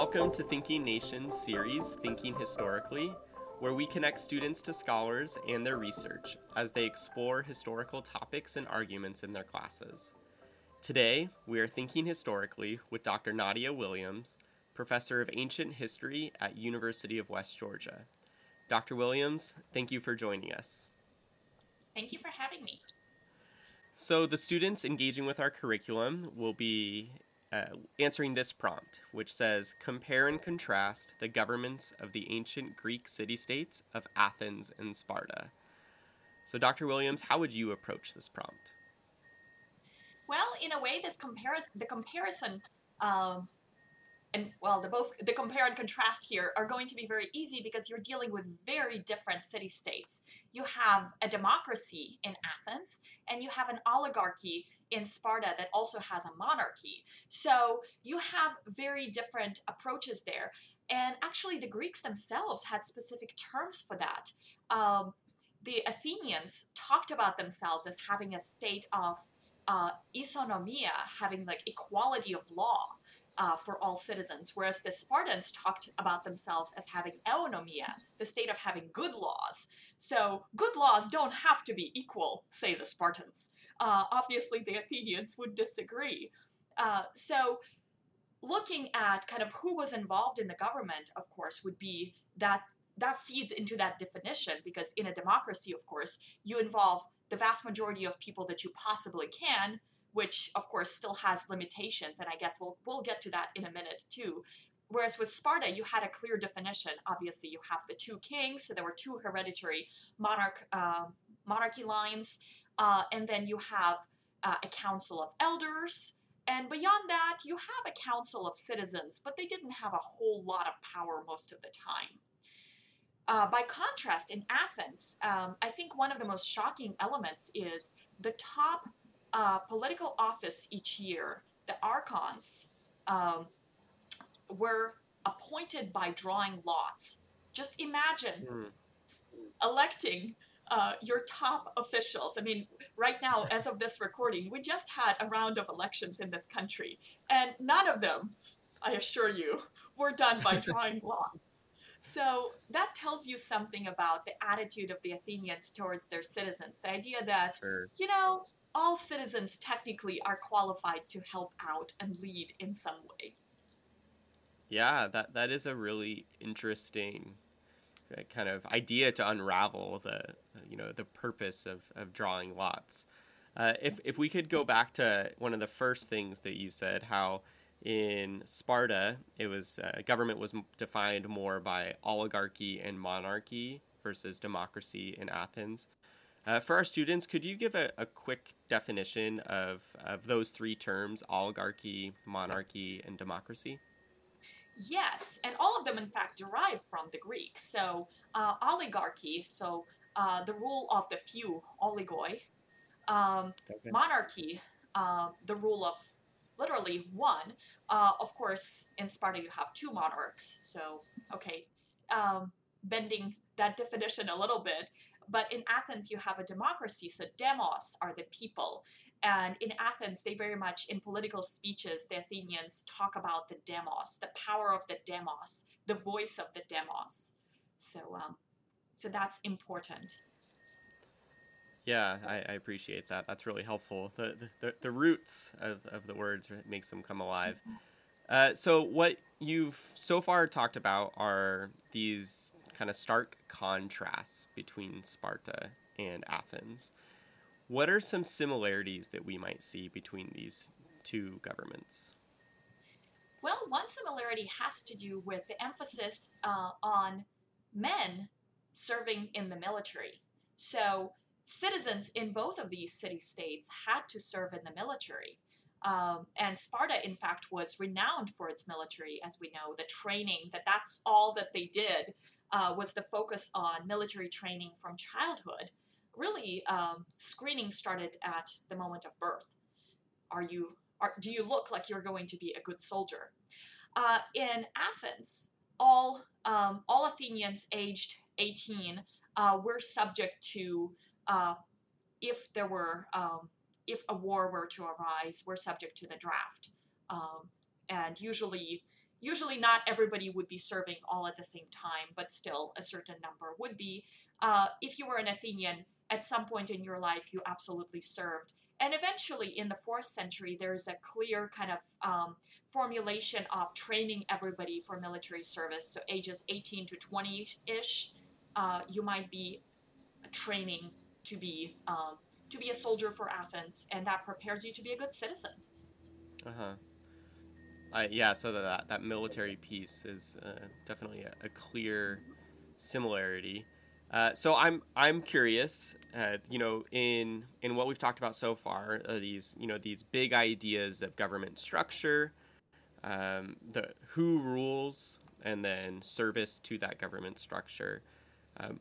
Welcome 0.00 0.30
to 0.34 0.44
Thinking 0.44 0.84
Nations 0.84 1.34
series, 1.36 1.90
Thinking 1.90 2.32
Historically, 2.38 3.12
where 3.58 3.74
we 3.74 3.84
connect 3.84 4.20
students 4.20 4.62
to 4.62 4.72
scholars 4.72 5.36
and 5.48 5.66
their 5.66 5.76
research 5.76 6.36
as 6.54 6.70
they 6.70 6.84
explore 6.84 7.42
historical 7.42 8.00
topics 8.00 8.54
and 8.54 8.68
arguments 8.68 9.24
in 9.24 9.32
their 9.32 9.42
classes. 9.42 10.12
Today, 10.82 11.28
we 11.48 11.58
are 11.58 11.66
thinking 11.66 12.06
historically 12.06 12.78
with 12.90 13.02
Dr. 13.02 13.32
Nadya 13.32 13.76
Williams, 13.76 14.36
professor 14.72 15.20
of 15.20 15.30
ancient 15.32 15.74
history 15.74 16.32
at 16.40 16.56
University 16.56 17.18
of 17.18 17.28
West 17.28 17.58
Georgia. 17.58 18.02
Dr. 18.68 18.94
Williams, 18.94 19.52
thank 19.74 19.90
you 19.90 19.98
for 19.98 20.14
joining 20.14 20.52
us. 20.52 20.90
Thank 21.96 22.12
you 22.12 22.20
for 22.20 22.30
having 22.38 22.62
me. 22.62 22.80
So, 23.96 24.26
the 24.26 24.38
students 24.38 24.84
engaging 24.84 25.26
with 25.26 25.40
our 25.40 25.50
curriculum 25.50 26.30
will 26.36 26.54
be 26.54 27.10
uh, 27.52 27.64
answering 27.98 28.34
this 28.34 28.52
prompt, 28.52 29.00
which 29.12 29.32
says 29.32 29.74
Compare 29.82 30.28
and 30.28 30.40
contrast 30.40 31.14
the 31.20 31.28
governments 31.28 31.92
of 32.00 32.12
the 32.12 32.30
ancient 32.30 32.76
Greek 32.76 33.08
city 33.08 33.36
states 33.36 33.82
of 33.94 34.06
Athens 34.16 34.72
and 34.78 34.94
Sparta. 34.94 35.50
So, 36.44 36.58
Dr. 36.58 36.86
Williams, 36.86 37.22
how 37.22 37.38
would 37.38 37.52
you 37.52 37.72
approach 37.72 38.14
this 38.14 38.28
prompt? 38.28 38.72
Well, 40.28 40.46
in 40.62 40.72
a 40.72 40.80
way, 40.80 41.00
this 41.02 41.16
comparison, 41.16 41.70
the 41.76 41.86
comparison 41.86 42.60
um, 43.00 43.48
and 44.34 44.50
well, 44.60 44.80
the 44.80 44.88
both 44.88 45.12
the 45.24 45.32
compare 45.32 45.66
and 45.66 45.74
contrast 45.74 46.26
here 46.28 46.52
are 46.56 46.66
going 46.66 46.86
to 46.88 46.94
be 46.94 47.06
very 47.06 47.28
easy 47.32 47.60
because 47.62 47.88
you're 47.88 47.98
dealing 47.98 48.30
with 48.30 48.44
very 48.66 48.98
different 49.00 49.44
city 49.44 49.68
states. 49.68 50.20
You 50.52 50.64
have 50.64 51.06
a 51.22 51.28
democracy 51.28 52.18
in 52.24 52.34
Athens, 52.44 53.00
and 53.30 53.42
you 53.42 53.48
have 53.50 53.70
an 53.70 53.78
oligarchy 53.86 54.66
in 54.90 55.04
Sparta 55.04 55.54
that 55.58 55.68
also 55.72 55.98
has 55.98 56.24
a 56.24 56.36
monarchy. 56.38 57.04
So 57.28 57.80
you 58.02 58.18
have 58.18 58.52
very 58.76 59.08
different 59.08 59.60
approaches 59.68 60.22
there. 60.26 60.52
And 60.90 61.14
actually, 61.22 61.58
the 61.58 61.66
Greeks 61.66 62.00
themselves 62.00 62.64
had 62.64 62.86
specific 62.86 63.34
terms 63.36 63.84
for 63.86 63.98
that. 63.98 64.32
Um, 64.70 65.12
the 65.64 65.82
Athenians 65.86 66.66
talked 66.74 67.10
about 67.10 67.36
themselves 67.36 67.86
as 67.86 67.96
having 68.08 68.34
a 68.34 68.40
state 68.40 68.86
of 68.92 69.16
uh, 69.66 69.90
isonomia, 70.16 70.92
having 71.20 71.44
like 71.44 71.62
equality 71.66 72.34
of 72.34 72.50
law 72.50 72.78
uh, 73.38 73.56
for 73.56 73.82
all 73.82 73.96
citizens, 73.96 74.52
whereas 74.54 74.80
the 74.84 74.90
Spartans 74.90 75.52
talked 75.52 75.90
about 75.98 76.24
themselves 76.24 76.72
as 76.76 76.84
having 76.92 77.12
eunomia, 77.26 77.92
the 78.18 78.26
state 78.26 78.50
of 78.50 78.56
having 78.56 78.84
good 78.92 79.14
laws. 79.14 79.68
So 79.98 80.44
good 80.56 80.74
laws 80.74 81.06
don't 81.08 81.32
have 81.32 81.62
to 81.64 81.74
be 81.74 81.92
equal, 81.98 82.44
say 82.50 82.74
the 82.74 82.84
Spartans. 82.84 83.50
Uh, 83.80 84.04
obviously, 84.12 84.60
the 84.60 84.76
Athenians 84.76 85.36
would 85.38 85.54
disagree. 85.54 86.30
Uh, 86.76 87.02
so 87.14 87.58
looking 88.42 88.88
at 88.94 89.26
kind 89.26 89.42
of 89.42 89.50
who 89.52 89.76
was 89.76 89.92
involved 89.92 90.38
in 90.38 90.46
the 90.46 90.54
government, 90.54 91.10
of 91.16 91.28
course, 91.30 91.62
would 91.64 91.78
be 91.78 92.14
that 92.36 92.62
that 92.96 93.20
feeds 93.22 93.52
into 93.52 93.76
that 93.76 93.98
definition 93.98 94.54
because 94.64 94.92
in 94.96 95.06
a 95.06 95.14
democracy, 95.14 95.72
of 95.72 95.84
course, 95.86 96.18
you 96.42 96.58
involve 96.58 97.02
the 97.30 97.36
vast 97.36 97.64
majority 97.64 98.04
of 98.06 98.18
people 98.18 98.44
that 98.46 98.64
you 98.64 98.70
possibly 98.70 99.28
can 99.28 99.78
which 100.12 100.50
of 100.54 100.68
course 100.68 100.90
still 100.90 101.14
has 101.14 101.48
limitations, 101.48 102.18
and 102.18 102.28
I 102.28 102.36
guess 102.36 102.56
we'll 102.60 102.76
we'll 102.84 103.02
get 103.02 103.20
to 103.22 103.30
that 103.30 103.48
in 103.54 103.66
a 103.66 103.70
minute 103.72 104.02
too. 104.10 104.42
Whereas 104.88 105.18
with 105.18 105.28
Sparta, 105.28 105.70
you 105.70 105.84
had 105.84 106.02
a 106.02 106.08
clear 106.08 106.38
definition. 106.38 106.92
Obviously, 107.06 107.50
you 107.50 107.60
have 107.68 107.80
the 107.88 107.94
two 107.94 108.18
kings, 108.18 108.64
so 108.64 108.74
there 108.74 108.84
were 108.84 108.96
two 108.96 109.18
hereditary 109.22 109.86
monarch 110.18 110.66
uh, 110.72 111.04
monarchy 111.46 111.84
lines, 111.84 112.38
uh, 112.78 113.02
and 113.12 113.28
then 113.28 113.46
you 113.46 113.58
have 113.58 113.96
uh, 114.44 114.54
a 114.62 114.68
council 114.68 115.20
of 115.20 115.30
elders. 115.40 116.14
And 116.46 116.68
beyond 116.70 117.08
that, 117.08 117.38
you 117.44 117.56
have 117.56 117.92
a 117.92 118.10
council 118.10 118.46
of 118.46 118.56
citizens, 118.56 119.20
but 119.22 119.36
they 119.36 119.44
didn't 119.44 119.72
have 119.72 119.92
a 119.92 120.00
whole 120.00 120.42
lot 120.46 120.66
of 120.66 120.72
power 120.82 121.22
most 121.26 121.52
of 121.52 121.60
the 121.60 121.68
time. 121.68 122.18
Uh, 123.28 123.46
by 123.50 123.60
contrast, 123.68 124.30
in 124.30 124.42
Athens, 124.48 125.16
um, 125.22 125.54
I 125.60 125.68
think 125.68 125.98
one 125.98 126.10
of 126.10 126.18
the 126.18 126.24
most 126.24 126.48
shocking 126.48 126.94
elements 127.00 127.50
is 127.54 127.92
the 128.20 128.32
top 128.38 128.88
uh, 129.34 129.58
political 129.58 130.14
office 130.18 130.66
each 130.70 130.98
year, 130.98 131.42
the 131.66 131.76
archons 131.82 132.68
um, 133.06 133.46
were 134.48 134.94
appointed 135.26 135.92
by 135.92 136.12
drawing 136.16 136.62
lots. 136.64 137.18
Just 137.52 137.80
imagine 137.80 138.46
mm. 138.50 138.66
electing 139.62 140.34
uh, 140.70 140.92
your 141.02 141.24
top 141.28 141.72
officials. 141.76 142.34
I 142.38 142.42
mean, 142.42 142.66
right 142.96 143.16
now, 143.22 143.46
as 143.50 143.66
of 143.66 143.78
this 143.78 144.00
recording, 144.00 144.50
we 144.50 144.60
just 144.60 144.86
had 144.88 145.14
a 145.20 145.26
round 145.26 145.58
of 145.58 145.66
elections 145.68 146.20
in 146.20 146.30
this 146.30 146.46
country, 146.46 146.98
and 147.30 147.50
none 147.60 147.88
of 147.88 148.00
them, 148.00 148.30
I 148.82 148.92
assure 148.92 149.28
you, 149.28 149.60
were 149.96 150.12
done 150.12 150.40
by 150.42 150.56
drawing 150.64 151.00
lots. 151.02 151.40
So 152.00 152.50
that 152.70 152.94
tells 152.94 153.26
you 153.26 153.36
something 153.36 153.88
about 153.88 154.24
the 154.24 154.32
attitude 154.42 154.90
of 154.90 154.98
the 155.02 155.12
Athenians 155.12 155.70
towards 155.70 156.06
their 156.06 156.22
citizens. 156.22 156.80
The 156.80 156.90
idea 156.90 157.24
that, 157.24 157.58
sure. 157.60 157.88
you 157.98 158.06
know, 158.06 158.44
all 158.74 158.96
citizens 158.96 159.56
technically 159.56 160.20
are 160.24 160.36
qualified 160.36 161.08
to 161.08 161.20
help 161.30 161.52
out 161.66 161.92
and 162.00 162.16
lead 162.20 162.52
in 162.60 162.74
some 162.74 163.00
way. 163.10 163.34
Yeah, 164.68 165.08
that 165.08 165.32
that 165.34 165.50
is 165.50 165.66
a 165.66 165.74
really 165.74 166.26
interesting 166.40 167.34
kind 168.34 168.48
of 168.48 168.64
idea 168.66 169.12
to 169.12 169.28
unravel 169.28 170.00
the 170.02 170.20
you 170.68 170.76
know 170.76 170.92
the 170.92 171.04
purpose 171.04 171.66
of, 171.66 171.80
of 171.96 172.12
drawing 172.12 172.56
lots. 172.56 173.06
Uh, 173.56 173.72
if 173.82 174.00
if 174.04 174.18
we 174.18 174.28
could 174.28 174.48
go 174.48 174.64
back 174.64 174.92
to 174.94 175.30
one 175.38 175.54
of 175.54 175.60
the 175.60 175.66
first 175.66 176.08
things 176.08 176.40
that 176.40 176.56
you 176.56 176.70
said, 176.70 177.02
how 177.02 177.42
in 177.84 178.42
Sparta 178.44 179.16
it 179.38 179.46
was 179.46 179.78
uh, 179.78 180.00
government 180.06 180.38
was 180.38 180.54
defined 180.76 181.28
more 181.28 181.60
by 181.60 181.94
oligarchy 182.02 182.80
and 182.80 183.00
monarchy 183.00 183.80
versus 184.02 184.38
democracy 184.38 185.16
in 185.20 185.28
Athens. 185.28 185.86
Uh, 186.46 186.60
for 186.60 186.76
our 186.76 186.84
students, 186.84 187.26
could 187.26 187.44
you 187.44 187.54
give 187.54 187.74
a, 187.74 187.90
a 187.98 188.06
quick 188.06 188.54
definition 188.70 189.40
of, 189.40 189.82
of 190.02 190.26
those 190.26 190.50
three 190.50 190.74
terms 190.74 191.22
oligarchy, 191.28 192.14
monarchy, 192.24 193.02
and 193.06 193.18
democracy? 193.18 193.78
Yes, 194.86 195.38
and 195.44 195.54
all 195.58 195.76
of 195.78 195.84
them, 195.84 195.98
in 195.98 196.08
fact, 196.08 196.38
derive 196.38 196.80
from 196.84 197.08
the 197.10 197.18
Greek. 197.18 197.58
So, 197.58 198.08
uh, 198.34 198.54
oligarchy, 198.62 199.42
so 199.42 199.84
uh, 200.16 200.44
the 200.44 200.54
rule 200.54 200.86
of 200.90 201.08
the 201.10 201.18
few, 201.24 201.62
oligoi, 201.82 202.40
um, 203.08 203.52
okay. 203.70 203.90
monarchy, 203.90 204.60
uh, 204.94 205.28
the 205.46 205.56
rule 205.56 205.84
of 205.84 205.94
literally 206.58 207.06
one. 207.12 207.52
Uh, 207.88 208.10
of 208.20 208.34
course, 208.34 208.84
in 208.98 209.08
Sparta, 209.08 209.40
you 209.40 209.48
have 209.50 209.72
two 209.74 209.90
monarchs. 209.90 210.58
So, 210.62 211.00
okay, 211.34 211.66
um, 212.14 212.52
bending 212.84 213.34
that 213.56 213.76
definition 213.76 214.28
a 214.28 214.36
little 214.36 214.60
bit, 214.60 214.90
but 215.28 215.52
in 215.52 215.62
Athens, 215.68 216.10
you 216.10 216.18
have 216.18 216.38
a 216.38 216.44
democracy, 216.44 217.08
so 217.08 217.24
demos 217.36 217.96
are 218.00 218.14
the 218.16 218.24
people. 218.30 218.84
And 219.22 219.56
in 219.60 219.72
Athens, 219.78 220.22
they 220.24 220.34
very 220.34 220.54
much, 220.54 220.86
in 220.88 221.00
political 221.00 221.42
speeches, 221.42 222.06
the 222.10 222.18
Athenians 222.18 222.84
talk 222.86 223.16
about 223.16 223.48
the 223.48 223.56
demos, 223.66 224.18
the 224.20 224.28
power 224.34 224.72
of 224.72 224.82
the 224.88 224.96
demos, 225.06 225.64
the 225.86 225.94
voice 225.94 226.38
of 226.38 226.46
the 226.54 226.62
demos. 226.68 227.32
So, 227.78 228.00
um, 228.14 228.36
so 228.96 229.08
that's 229.08 229.40
important. 229.44 230.12
Yeah, 231.84 232.18
I, 232.26 232.34
I, 232.34 232.52
appreciate 232.52 233.08
that. 233.08 233.26
That's 233.26 233.46
really 233.46 233.62
helpful. 233.62 234.12
The, 234.16 234.34
the, 234.60 234.74
the 234.82 234.90
roots 234.90 235.52
of, 235.62 235.78
of 235.86 236.06
the 236.06 236.14
words 236.14 236.48
makes 236.68 236.90
them 236.90 237.02
come 237.02 237.22
alive. 237.22 237.54
Mm-hmm. 237.54 237.76
Uh, 238.28 238.54
so 238.54 238.82
what 238.82 239.16
you've 239.40 239.80
so 239.94 240.20
far 240.20 240.46
talked 240.46 240.76
about 240.76 241.12
are 241.16 241.70
these 241.92 242.50
kind 242.76 242.90
of 242.90 242.96
stark 242.96 243.38
contrasts 243.48 244.48
between 244.54 245.02
Sparta 245.02 245.70
and 245.98 246.24
Athens. 246.28 246.92
What 247.68 247.90
are 247.90 248.00
some 248.00 248.24
similarities 248.24 249.08
that 249.08 249.26
we 249.26 249.36
might 249.36 249.62
see 249.62 249.88
between 249.88 250.32
these 250.34 250.68
two 251.04 251.38
governments? 251.42 252.12
Well, 253.42 253.60
one 253.68 253.84
similarity 253.90 254.50
has 254.58 254.82
to 254.82 254.96
do 254.96 255.22
with 255.24 255.46
the 255.46 255.62
emphasis 255.62 256.30
uh, 256.44 256.70
on 256.82 257.24
men 257.74 258.28
serving 258.72 259.28
in 259.34 259.50
the 259.50 259.56
military. 259.56 260.22
So, 260.56 261.12
citizens 261.44 262.10
in 262.14 262.32
both 262.32 262.58
of 262.58 262.68
these 262.70 262.92
city 262.92 263.20
states 263.20 263.68
had 263.86 264.00
to 264.08 264.18
serve 264.18 264.54
in 264.54 264.60
the 264.64 264.74
military. 264.74 265.38
Um, 265.82 266.26
and 266.36 266.58
Sparta, 266.58 267.06
in 267.06 267.16
fact, 267.16 267.52
was 267.52 267.78
renowned 267.78 268.30
for 268.30 268.48
its 268.48 268.66
military, 268.66 269.20
as 269.24 269.38
we 269.40 269.48
know, 269.50 269.74
the 269.76 269.84
training, 269.84 270.50
that 270.52 270.62
that's 270.66 271.00
all 271.06 271.32
that 271.34 271.52
they 271.54 271.66
did 271.66 272.14
uh, 272.50 272.74
was 272.76 272.92
the 272.92 273.04
focus 273.10 273.50
on 273.54 273.86
military 273.86 274.28
training 274.28 274.70
from 274.78 274.96
childhood. 274.96 275.70
Really, 276.18 276.64
um, 276.66 277.06
screening 277.16 277.70
started 277.70 278.16
at 278.24 278.50
the 278.68 278.76
moment 278.76 279.04
of 279.04 279.12
birth. 279.20 279.46
Are 280.32 280.42
you? 280.42 280.76
Are, 281.00 281.14
do 281.20 281.30
you 281.30 281.46
look 281.46 281.70
like 281.70 281.88
you're 281.88 282.02
going 282.02 282.26
to 282.26 282.36
be 282.36 282.54
a 282.58 282.62
good 282.62 282.82
soldier? 282.82 283.30
Uh, 283.94 284.18
in 284.34 284.66
Athens, 284.76 285.50
all 285.78 286.24
um, 286.44 286.82
all 286.88 287.06
Athenians 287.06 287.66
aged 287.72 288.16
18 288.38 289.00
uh, 289.36 289.58
were 289.62 289.78
subject 289.78 290.44
to, 290.52 290.90
uh, 291.28 291.54
if 292.20 292.52
there 292.52 292.66
were, 292.66 293.06
um, 293.12 293.48
if 293.86 294.02
a 294.08 294.14
war 294.14 294.50
were 294.50 294.66
to 294.66 294.84
arise, 294.84 295.44
were 295.46 295.56
subject 295.56 295.96
to 295.98 296.06
the 296.06 296.16
draft. 296.16 296.70
Um, 297.10 297.48
and 297.88 298.20
usually, 298.20 298.82
usually 299.20 299.58
not 299.58 299.80
everybody 299.86 300.30
would 300.30 300.48
be 300.48 300.58
serving 300.58 300.96
all 301.08 301.26
at 301.26 301.36
the 301.36 301.44
same 301.44 301.66
time, 301.70 302.08
but 302.16 302.30
still 302.30 302.72
a 302.76 302.82
certain 302.82 303.16
number 303.22 303.54
would 303.58 303.76
be. 303.76 304.04
Uh, 304.42 304.66
if 304.82 304.98
you 304.98 305.06
were 305.06 305.16
an 305.16 305.28
Athenian, 305.28 305.84
at 306.10 306.24
some 306.24 306.44
point 306.44 306.70
in 306.70 306.82
your 306.82 306.98
life, 306.98 307.28
you 307.32 307.40
absolutely 307.46 308.00
served. 308.00 308.52
And 308.80 308.94
eventually, 308.94 309.58
in 309.58 309.68
the 309.68 309.76
fourth 309.84 310.04
century, 310.04 310.56
there's 310.58 310.86
a 310.86 310.94
clear 311.02 311.50
kind 311.54 311.72
of 311.72 311.78
um, 312.08 312.36
formulation 312.68 313.44
of 313.52 313.74
training 313.74 314.24
everybody 314.28 314.82
for 314.86 315.00
military 315.00 315.42
service. 315.42 315.90
So, 315.92 316.00
ages 316.08 316.44
18 316.48 316.86
to 316.86 316.96
20 316.96 317.48
ish, 317.66 318.12
uh, 318.54 318.80
you 318.88 319.02
might 319.02 319.30
be 319.30 319.60
training 320.32 320.90
to 321.24 321.36
be 321.36 321.76
um, 321.88 322.18
to 322.50 322.58
be 322.58 322.70
a 322.70 322.74
soldier 322.74 323.10
for 323.10 323.28
Athens, 323.30 323.86
and 323.90 324.06
that 324.06 324.24
prepares 324.24 324.64
you 324.64 324.72
to 324.72 324.82
be 324.82 324.92
a 324.92 324.96
good 324.96 325.14
citizen. 325.14 325.50
Uh 326.46 326.50
huh. 326.56 326.72
Uh, 327.92 328.06
yeah, 328.10 328.32
so 328.32 328.52
that 328.52 328.86
that 328.88 329.02
military 329.02 329.56
piece 329.56 330.04
is 330.04 330.36
uh, 330.42 330.52
definitely 330.86 331.22
a, 331.22 331.32
a, 331.44 331.48
clear 331.48 332.20
similarity. 332.76 333.64
Uh, 334.10 334.34
so 334.34 334.54
I'm 334.54 334.82
I'm 334.96 335.20
curious, 335.20 335.94
uh, 336.16 336.38
you 336.48 336.58
know, 336.58 336.84
in 336.92 337.44
in 337.62 337.76
what 337.76 337.86
we've 337.86 337.98
talked 337.98 338.18
about 338.18 338.34
so 338.34 338.54
far, 338.54 339.02
these 339.20 339.54
you 339.58 339.66
know 339.66 339.78
these 339.78 340.02
big 340.02 340.32
ideas 340.32 341.02
of 341.02 341.14
government 341.16 341.58
structure, 341.58 342.32
um, 343.04 343.56
the 343.72 343.88
who 344.08 344.40
rules, 344.40 345.18
and 345.44 345.64
then 345.64 346.00
service 346.00 346.58
to 346.60 346.78
that 346.78 346.98
government 346.98 347.38
structure. 347.38 348.02
Um, 348.58 348.80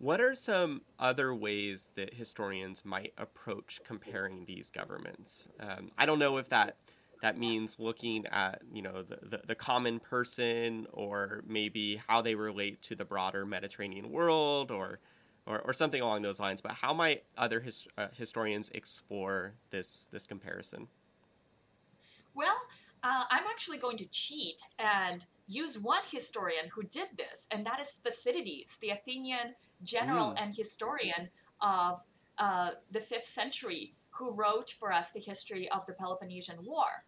what 0.00 0.20
are 0.20 0.34
some 0.34 0.82
other 1.00 1.34
ways 1.34 1.90
that 1.96 2.14
historians 2.14 2.84
might 2.84 3.12
approach 3.18 3.80
comparing 3.84 4.44
these 4.44 4.70
governments? 4.70 5.48
Um, 5.58 5.90
I 5.98 6.06
don't 6.06 6.20
know 6.20 6.36
if 6.36 6.48
that 6.50 6.76
that 7.22 7.38
means 7.38 7.76
looking 7.78 8.26
at 8.26 8.60
you 8.72 8.82
know 8.82 9.02
the, 9.02 9.18
the, 9.22 9.40
the, 9.46 9.54
common 9.54 9.98
person 9.98 10.86
or 10.92 11.42
maybe 11.46 12.00
how 12.06 12.22
they 12.22 12.34
relate 12.34 12.80
to 12.82 12.94
the 12.94 13.04
broader 13.04 13.44
mediterranean 13.44 14.10
world 14.10 14.70
or 14.70 14.98
or, 15.46 15.60
or 15.60 15.72
something 15.72 16.00
along 16.00 16.22
those 16.22 16.40
lines 16.40 16.60
but 16.60 16.72
how 16.72 16.92
might 16.92 17.24
other 17.36 17.60
his, 17.60 17.86
uh, 17.96 18.08
historians 18.12 18.70
explore 18.74 19.54
this 19.70 20.08
this 20.12 20.26
comparison 20.26 20.86
well 22.34 22.56
uh, 23.02 23.24
i'm 23.30 23.44
actually 23.48 23.78
going 23.78 23.96
to 23.96 24.06
cheat 24.06 24.60
and 24.78 25.26
use 25.46 25.78
one 25.78 26.02
historian 26.10 26.68
who 26.72 26.82
did 26.84 27.08
this 27.16 27.46
and 27.50 27.64
that 27.66 27.80
is 27.80 27.96
thucydides 28.04 28.76
the 28.80 28.90
athenian 28.90 29.54
general 29.82 30.28
mm. 30.28 30.42
and 30.42 30.54
historian 30.54 31.28
of 31.60 32.00
uh, 32.38 32.70
the 32.92 33.00
fifth 33.00 33.26
century 33.26 33.92
who 34.18 34.32
wrote 34.32 34.74
for 34.78 34.92
us 34.92 35.10
the 35.12 35.20
history 35.20 35.70
of 35.70 35.86
the 35.86 35.92
Peloponnesian 35.92 36.56
War. 36.64 37.04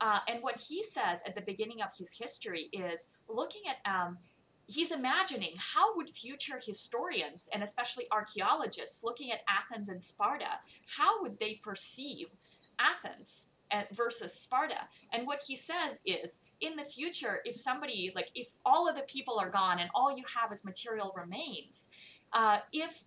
Uh, 0.00 0.18
and 0.28 0.42
what 0.42 0.58
he 0.58 0.82
says 0.82 1.20
at 1.26 1.34
the 1.34 1.42
beginning 1.42 1.82
of 1.82 1.90
his 1.96 2.12
history 2.12 2.70
is 2.72 3.08
looking 3.28 3.62
at, 3.68 3.90
um, 3.92 4.16
he's 4.66 4.92
imagining 4.92 5.52
how 5.56 5.94
would 5.96 6.08
future 6.08 6.60
historians 6.64 7.48
and 7.52 7.62
especially 7.62 8.06
archaeologists 8.10 9.04
looking 9.04 9.30
at 9.30 9.40
Athens 9.48 9.88
and 9.88 10.02
Sparta, 10.02 10.58
how 10.86 11.22
would 11.22 11.38
they 11.38 11.60
perceive 11.62 12.28
Athens 12.78 13.46
versus 13.92 14.32
Sparta? 14.32 14.88
And 15.12 15.26
what 15.26 15.42
he 15.46 15.54
says 15.54 16.00
is, 16.04 16.40
in 16.60 16.76
the 16.76 16.84
future, 16.84 17.40
if 17.44 17.56
somebody, 17.56 18.12
like 18.14 18.30
if 18.34 18.48
all 18.64 18.88
of 18.88 18.94
the 18.94 19.02
people 19.02 19.38
are 19.38 19.50
gone 19.50 19.78
and 19.78 19.90
all 19.94 20.16
you 20.16 20.24
have 20.34 20.52
is 20.52 20.64
material 20.64 21.12
remains, 21.16 21.88
uh, 22.32 22.58
if 22.72 23.04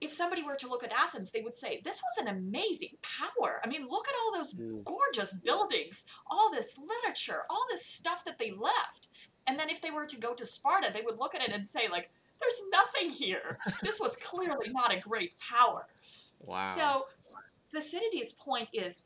if 0.00 0.12
somebody 0.12 0.42
were 0.42 0.56
to 0.56 0.68
look 0.68 0.84
at 0.84 0.92
Athens, 0.92 1.30
they 1.30 1.40
would 1.40 1.56
say, 1.56 1.80
this 1.84 2.02
was 2.02 2.26
an 2.26 2.36
amazing 2.36 2.96
power. 3.02 3.60
I 3.64 3.68
mean, 3.68 3.88
look 3.88 4.06
at 4.08 4.14
all 4.20 4.38
those 4.38 4.52
mm. 4.52 4.84
gorgeous 4.84 5.32
buildings, 5.32 6.04
all 6.30 6.50
this 6.50 6.74
literature, 6.78 7.42
all 7.48 7.64
this 7.70 7.86
stuff 7.86 8.24
that 8.26 8.38
they 8.38 8.50
left. 8.50 9.08
And 9.46 9.58
then 9.58 9.70
if 9.70 9.80
they 9.80 9.90
were 9.90 10.06
to 10.06 10.16
go 10.18 10.34
to 10.34 10.44
Sparta, 10.44 10.92
they 10.92 11.02
would 11.02 11.18
look 11.18 11.34
at 11.34 11.42
it 11.42 11.52
and 11.52 11.66
say, 11.66 11.88
like, 11.88 12.10
there's 12.40 12.62
nothing 12.70 13.10
here. 13.10 13.58
This 13.82 13.98
was 13.98 14.16
clearly 14.16 14.68
not 14.70 14.92
a 14.92 15.00
great 15.00 15.38
power. 15.38 15.86
Wow. 16.44 16.74
So 16.76 17.06
Thucydides' 17.72 18.34
point 18.34 18.68
is 18.72 19.04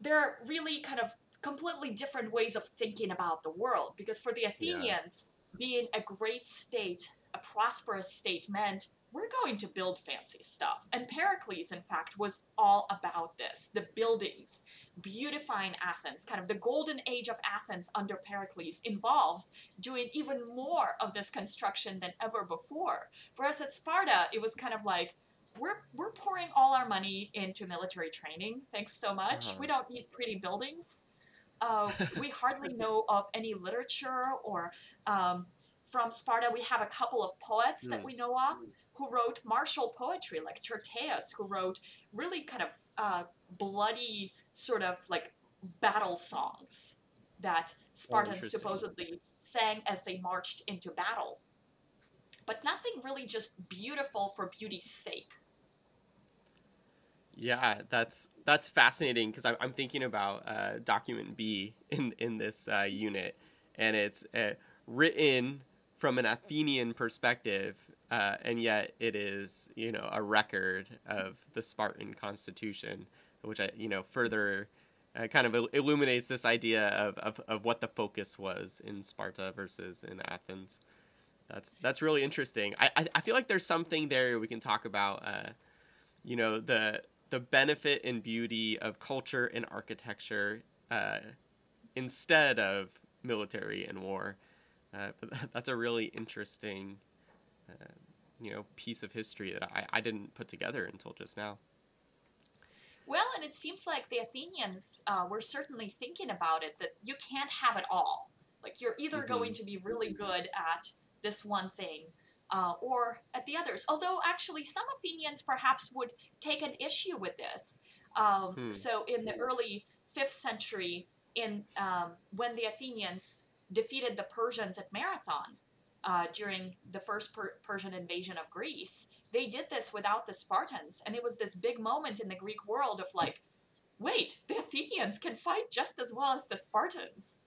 there 0.00 0.18
are 0.18 0.38
really 0.46 0.80
kind 0.80 1.00
of 1.00 1.10
completely 1.42 1.90
different 1.90 2.32
ways 2.32 2.56
of 2.56 2.66
thinking 2.78 3.10
about 3.10 3.42
the 3.42 3.50
world 3.50 3.92
because 3.96 4.18
for 4.18 4.32
the 4.32 4.44
Athenians, 4.44 5.30
yeah. 5.52 5.58
being 5.58 5.86
a 5.94 6.00
great 6.00 6.46
state, 6.46 7.10
a 7.34 7.38
prosperous 7.38 8.12
state 8.12 8.48
meant 8.48 8.88
we're 9.12 9.28
going 9.42 9.56
to 9.58 9.66
build 9.66 9.98
fancy 9.98 10.40
stuff. 10.42 10.88
And 10.92 11.08
Pericles, 11.08 11.72
in 11.72 11.82
fact, 11.82 12.18
was 12.18 12.44
all 12.56 12.86
about 12.90 13.36
this 13.38 13.70
the 13.74 13.86
buildings, 13.94 14.62
beautifying 15.00 15.74
Athens. 15.82 16.24
Kind 16.24 16.40
of 16.40 16.48
the 16.48 16.54
golden 16.54 17.00
age 17.06 17.28
of 17.28 17.36
Athens 17.44 17.88
under 17.94 18.16
Pericles 18.16 18.80
involves 18.84 19.50
doing 19.80 20.08
even 20.12 20.46
more 20.54 20.94
of 21.00 21.12
this 21.14 21.30
construction 21.30 21.98
than 22.00 22.12
ever 22.22 22.44
before. 22.44 23.08
Whereas 23.36 23.60
at 23.60 23.74
Sparta, 23.74 24.28
it 24.32 24.40
was 24.40 24.54
kind 24.54 24.74
of 24.74 24.84
like, 24.84 25.14
we're, 25.58 25.82
we're 25.94 26.12
pouring 26.12 26.46
all 26.54 26.74
our 26.74 26.86
money 26.86 27.30
into 27.34 27.66
military 27.66 28.10
training. 28.10 28.62
Thanks 28.72 28.96
so 28.96 29.12
much. 29.12 29.48
Uh-huh. 29.48 29.56
We 29.58 29.66
don't 29.66 29.90
need 29.90 30.06
pretty 30.12 30.36
buildings. 30.36 31.04
Uh, 31.60 31.90
we 32.20 32.30
hardly 32.30 32.72
know 32.74 33.04
of 33.08 33.24
any 33.34 33.54
literature 33.54 34.28
or 34.44 34.72
um, 35.06 35.46
from 35.90 36.10
Sparta, 36.10 36.48
we 36.52 36.62
have 36.62 36.80
a 36.80 36.86
couple 36.86 37.22
of 37.22 37.38
poets 37.40 37.86
that 37.88 38.02
we 38.04 38.14
know 38.14 38.34
of 38.34 38.56
who 38.94 39.10
wrote 39.10 39.40
martial 39.44 39.94
poetry, 39.96 40.40
like 40.44 40.62
Tyrtaeus, 40.62 41.32
who 41.36 41.46
wrote 41.46 41.80
really 42.12 42.42
kind 42.42 42.62
of 42.62 42.68
uh, 42.96 43.22
bloody, 43.58 44.32
sort 44.52 44.82
of 44.82 44.96
like 45.08 45.32
battle 45.80 46.16
songs 46.16 46.94
that 47.40 47.74
Spartans 47.94 48.40
oh, 48.44 48.48
supposedly 48.48 49.20
sang 49.42 49.82
as 49.86 50.02
they 50.02 50.18
marched 50.18 50.62
into 50.68 50.90
battle. 50.90 51.40
But 52.46 52.62
nothing 52.64 52.92
really 53.02 53.26
just 53.26 53.52
beautiful 53.68 54.32
for 54.36 54.50
beauty's 54.58 54.90
sake. 55.04 55.30
Yeah, 57.34 57.82
that's 57.88 58.28
that's 58.44 58.68
fascinating 58.68 59.30
because 59.30 59.44
I'm, 59.44 59.56
I'm 59.60 59.72
thinking 59.72 60.02
about 60.02 60.46
uh, 60.46 60.78
document 60.84 61.36
B 61.36 61.74
in 61.90 62.12
in 62.18 62.36
this 62.36 62.68
uh, 62.68 62.82
unit, 62.82 63.36
and 63.76 63.96
it's 63.96 64.26
uh, 64.34 64.50
written 64.86 65.62
from 66.00 66.18
an 66.18 66.26
Athenian 66.26 66.94
perspective, 66.94 67.76
uh, 68.10 68.36
and 68.42 68.60
yet 68.60 68.94
it 68.98 69.14
is 69.14 69.68
you 69.76 69.92
know 69.92 70.08
a 70.10 70.20
record 70.20 70.88
of 71.06 71.36
the 71.52 71.62
Spartan 71.62 72.14
constitution, 72.14 73.06
which 73.42 73.60
I 73.60 73.70
you 73.76 73.88
know 73.88 74.02
further 74.10 74.68
uh, 75.14 75.26
kind 75.26 75.46
of 75.46 75.68
illuminates 75.72 76.28
this 76.28 76.44
idea 76.44 76.88
of, 76.88 77.18
of, 77.18 77.40
of 77.48 77.64
what 77.64 77.80
the 77.80 77.88
focus 77.88 78.38
was 78.38 78.80
in 78.84 79.02
Sparta 79.02 79.52
versus 79.54 80.04
in 80.04 80.20
Athens. 80.26 80.80
That's 81.48 81.72
that's 81.80 82.00
really 82.00 82.22
interesting. 82.22 82.74
I, 82.78 82.90
I, 83.14 83.20
feel 83.20 83.34
like 83.34 83.48
there's 83.48 83.66
something 83.66 84.08
there 84.08 84.38
we 84.38 84.46
can 84.46 84.60
talk 84.60 84.84
about. 84.84 85.26
Uh, 85.26 85.50
you 86.24 86.36
know 86.36 86.60
the 86.60 87.02
the 87.30 87.40
benefit 87.40 88.02
and 88.04 88.22
beauty 88.22 88.78
of 88.78 88.98
culture 88.98 89.46
and 89.46 89.66
architecture 89.70 90.62
uh, 90.90 91.18
instead 91.96 92.58
of 92.58 92.88
military 93.22 93.84
and 93.84 94.02
war. 94.02 94.36
Uh, 94.94 95.08
but 95.20 95.30
that's 95.52 95.68
a 95.68 95.76
really 95.76 96.06
interesting, 96.06 96.96
uh, 97.68 97.92
you 98.40 98.52
know, 98.52 98.64
piece 98.76 99.02
of 99.02 99.12
history 99.12 99.52
that 99.52 99.64
I, 99.74 99.86
I 99.92 100.00
didn't 100.00 100.34
put 100.34 100.48
together 100.48 100.84
until 100.84 101.12
just 101.12 101.36
now. 101.36 101.58
Well, 103.06 103.26
and 103.36 103.44
it 103.44 103.56
seems 103.56 103.86
like 103.86 104.08
the 104.08 104.18
Athenians 104.18 105.02
uh, 105.08 105.26
were 105.28 105.40
certainly 105.40 105.96
thinking 105.98 106.30
about 106.30 106.62
it 106.62 106.78
that 106.78 106.90
you 107.02 107.14
can't 107.28 107.50
have 107.50 107.76
it 107.76 107.84
all. 107.90 108.30
Like 108.62 108.80
you're 108.80 108.94
either 108.98 109.18
mm-hmm. 109.18 109.32
going 109.32 109.54
to 109.54 109.64
be 109.64 109.78
really 109.78 110.12
good 110.12 110.48
at 110.54 110.88
this 111.22 111.44
one 111.44 111.72
thing 111.76 112.04
uh, 112.52 112.74
or 112.80 113.20
at 113.34 113.44
the 113.46 113.56
others. 113.56 113.84
Although 113.88 114.20
actually, 114.24 114.64
some 114.64 114.84
Athenians 114.98 115.42
perhaps 115.42 115.90
would 115.94 116.10
take 116.40 116.62
an 116.62 116.74
issue 116.78 117.16
with 117.18 117.36
this. 117.36 117.80
Um, 118.16 118.54
hmm. 118.54 118.72
So 118.72 119.04
in 119.08 119.24
the 119.24 119.36
early 119.38 119.86
fifth 120.14 120.32
century, 120.32 121.08
in 121.34 121.64
um, 121.76 122.12
when 122.34 122.56
the 122.56 122.64
Athenians 122.64 123.44
defeated 123.72 124.16
the 124.16 124.24
Persians 124.24 124.78
at 124.78 124.92
Marathon 124.92 125.56
uh, 126.04 126.26
during 126.32 126.74
the 126.92 127.00
first 127.00 127.32
per- 127.32 127.54
Persian 127.62 127.94
invasion 127.94 128.38
of 128.38 128.48
Greece. 128.50 129.08
They 129.32 129.46
did 129.46 129.66
this 129.70 129.92
without 129.92 130.26
the 130.26 130.34
Spartans, 130.34 131.02
and 131.06 131.14
it 131.14 131.22
was 131.22 131.36
this 131.36 131.54
big 131.54 131.78
moment 131.78 132.20
in 132.20 132.28
the 132.28 132.34
Greek 132.34 132.66
world 132.66 133.00
of 133.00 133.06
like, 133.14 133.40
wait, 133.98 134.38
the 134.48 134.56
Athenians 134.58 135.18
can 135.18 135.36
fight 135.36 135.70
just 135.70 136.00
as 136.00 136.12
well 136.12 136.34
as 136.34 136.46
the 136.46 136.56
Spartans. 136.56 137.42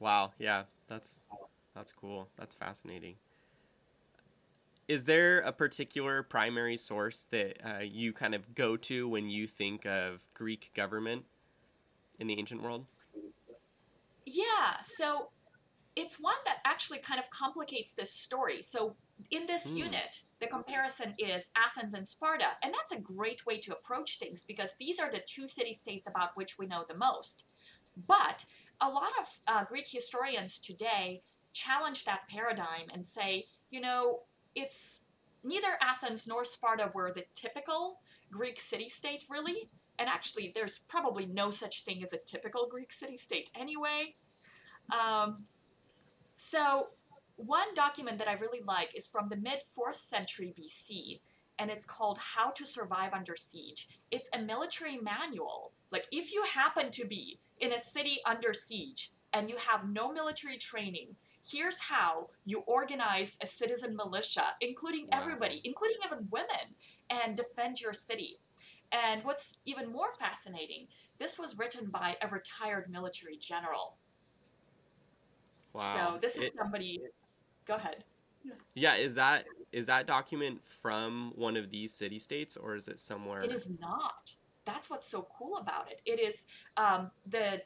Wow, 0.00 0.32
yeah, 0.38 0.64
that's 0.88 1.28
that's 1.74 1.92
cool. 1.92 2.28
That's 2.36 2.54
fascinating. 2.54 3.14
Is 4.88 5.04
there 5.04 5.38
a 5.38 5.52
particular 5.52 6.22
primary 6.24 6.76
source 6.76 7.26
that 7.30 7.58
uh, 7.64 7.78
you 7.78 8.12
kind 8.12 8.34
of 8.34 8.54
go 8.54 8.76
to 8.78 9.08
when 9.08 9.30
you 9.30 9.46
think 9.46 9.86
of 9.86 10.24
Greek 10.34 10.72
government 10.74 11.24
in 12.18 12.26
the 12.26 12.38
ancient 12.38 12.62
world? 12.62 12.84
Yeah, 14.26 14.76
so 14.98 15.30
it's 15.96 16.20
one 16.20 16.36
that 16.46 16.58
actually 16.64 16.98
kind 16.98 17.20
of 17.20 17.28
complicates 17.30 17.92
this 17.92 18.12
story. 18.12 18.62
So 18.62 18.96
in 19.30 19.46
this 19.46 19.66
mm. 19.66 19.76
unit, 19.76 20.22
the 20.40 20.46
comparison 20.46 21.14
is 21.18 21.50
Athens 21.56 21.94
and 21.94 22.06
Sparta, 22.06 22.46
and 22.62 22.72
that's 22.72 22.92
a 22.92 23.00
great 23.00 23.44
way 23.46 23.58
to 23.58 23.72
approach 23.72 24.18
things 24.18 24.44
because 24.44 24.70
these 24.78 24.98
are 24.98 25.10
the 25.10 25.22
two 25.26 25.46
city 25.48 25.74
states 25.74 26.06
about 26.06 26.36
which 26.36 26.58
we 26.58 26.66
know 26.66 26.84
the 26.88 26.98
most. 26.98 27.44
But 28.06 28.44
a 28.80 28.88
lot 28.88 29.12
of 29.20 29.28
uh, 29.46 29.64
Greek 29.64 29.88
historians 29.88 30.58
today 30.58 31.22
challenge 31.52 32.04
that 32.04 32.22
paradigm 32.28 32.88
and 32.92 33.04
say, 33.04 33.46
you 33.70 33.80
know, 33.80 34.20
it's 34.54 35.00
neither 35.44 35.76
Athens 35.80 36.26
nor 36.26 36.44
Sparta 36.44 36.90
were 36.94 37.12
the 37.14 37.24
typical 37.34 37.98
Greek 38.30 38.58
city 38.58 38.88
state, 38.88 39.24
really. 39.28 39.68
And 39.98 40.08
actually, 40.08 40.52
there's 40.54 40.80
probably 40.88 41.26
no 41.26 41.50
such 41.50 41.84
thing 41.84 42.02
as 42.02 42.12
a 42.12 42.18
typical 42.26 42.66
Greek 42.68 42.92
city 42.92 43.16
state 43.16 43.50
anyway. 43.54 44.14
Um, 44.90 45.44
so, 46.36 46.88
one 47.36 47.72
document 47.74 48.18
that 48.18 48.28
I 48.28 48.34
really 48.34 48.62
like 48.64 48.90
is 48.96 49.08
from 49.08 49.28
the 49.28 49.36
mid 49.36 49.60
4th 49.76 50.08
century 50.08 50.54
BC, 50.58 51.20
and 51.58 51.70
it's 51.70 51.86
called 51.86 52.18
How 52.18 52.50
to 52.50 52.66
Survive 52.66 53.12
Under 53.12 53.36
Siege. 53.36 53.88
It's 54.10 54.28
a 54.34 54.40
military 54.40 54.98
manual. 54.98 55.72
Like, 55.90 56.06
if 56.10 56.32
you 56.32 56.42
happen 56.44 56.90
to 56.90 57.06
be 57.06 57.38
in 57.60 57.72
a 57.72 57.80
city 57.80 58.18
under 58.26 58.52
siege 58.52 59.12
and 59.32 59.48
you 59.48 59.56
have 59.58 59.88
no 59.88 60.12
military 60.12 60.58
training, 60.58 61.14
here's 61.48 61.80
how 61.80 62.28
you 62.44 62.60
organize 62.66 63.36
a 63.40 63.46
citizen 63.46 63.96
militia, 63.96 64.44
including 64.60 65.06
wow. 65.10 65.20
everybody, 65.20 65.60
including 65.64 65.98
even 66.04 66.26
women, 66.30 66.74
and 67.10 67.36
defend 67.36 67.80
your 67.80 67.94
city. 67.94 68.38
And 68.92 69.24
what's 69.24 69.58
even 69.64 69.90
more 69.90 70.14
fascinating, 70.18 70.86
this 71.18 71.38
was 71.38 71.56
written 71.58 71.88
by 71.90 72.16
a 72.22 72.28
retired 72.28 72.90
military 72.90 73.36
general. 73.36 73.96
Wow. 75.72 75.94
So 76.12 76.18
this 76.20 76.36
is 76.36 76.42
it, 76.42 76.52
somebody. 76.56 77.00
Go 77.66 77.74
ahead. 77.74 78.04
Yeah, 78.74 78.96
is 78.96 79.14
that 79.14 79.44
is 79.72 79.86
that 79.86 80.06
document 80.06 80.64
from 80.64 81.32
one 81.36 81.56
of 81.56 81.70
these 81.70 81.94
city 81.94 82.18
states 82.18 82.56
or 82.56 82.74
is 82.74 82.88
it 82.88 83.00
somewhere? 83.00 83.40
It 83.40 83.52
is 83.52 83.70
not. 83.80 84.32
That's 84.64 84.90
what's 84.90 85.08
so 85.08 85.26
cool 85.36 85.56
about 85.56 85.90
it. 85.90 86.00
It 86.04 86.20
is 86.20 86.44
um, 86.76 87.10
the 87.30 87.62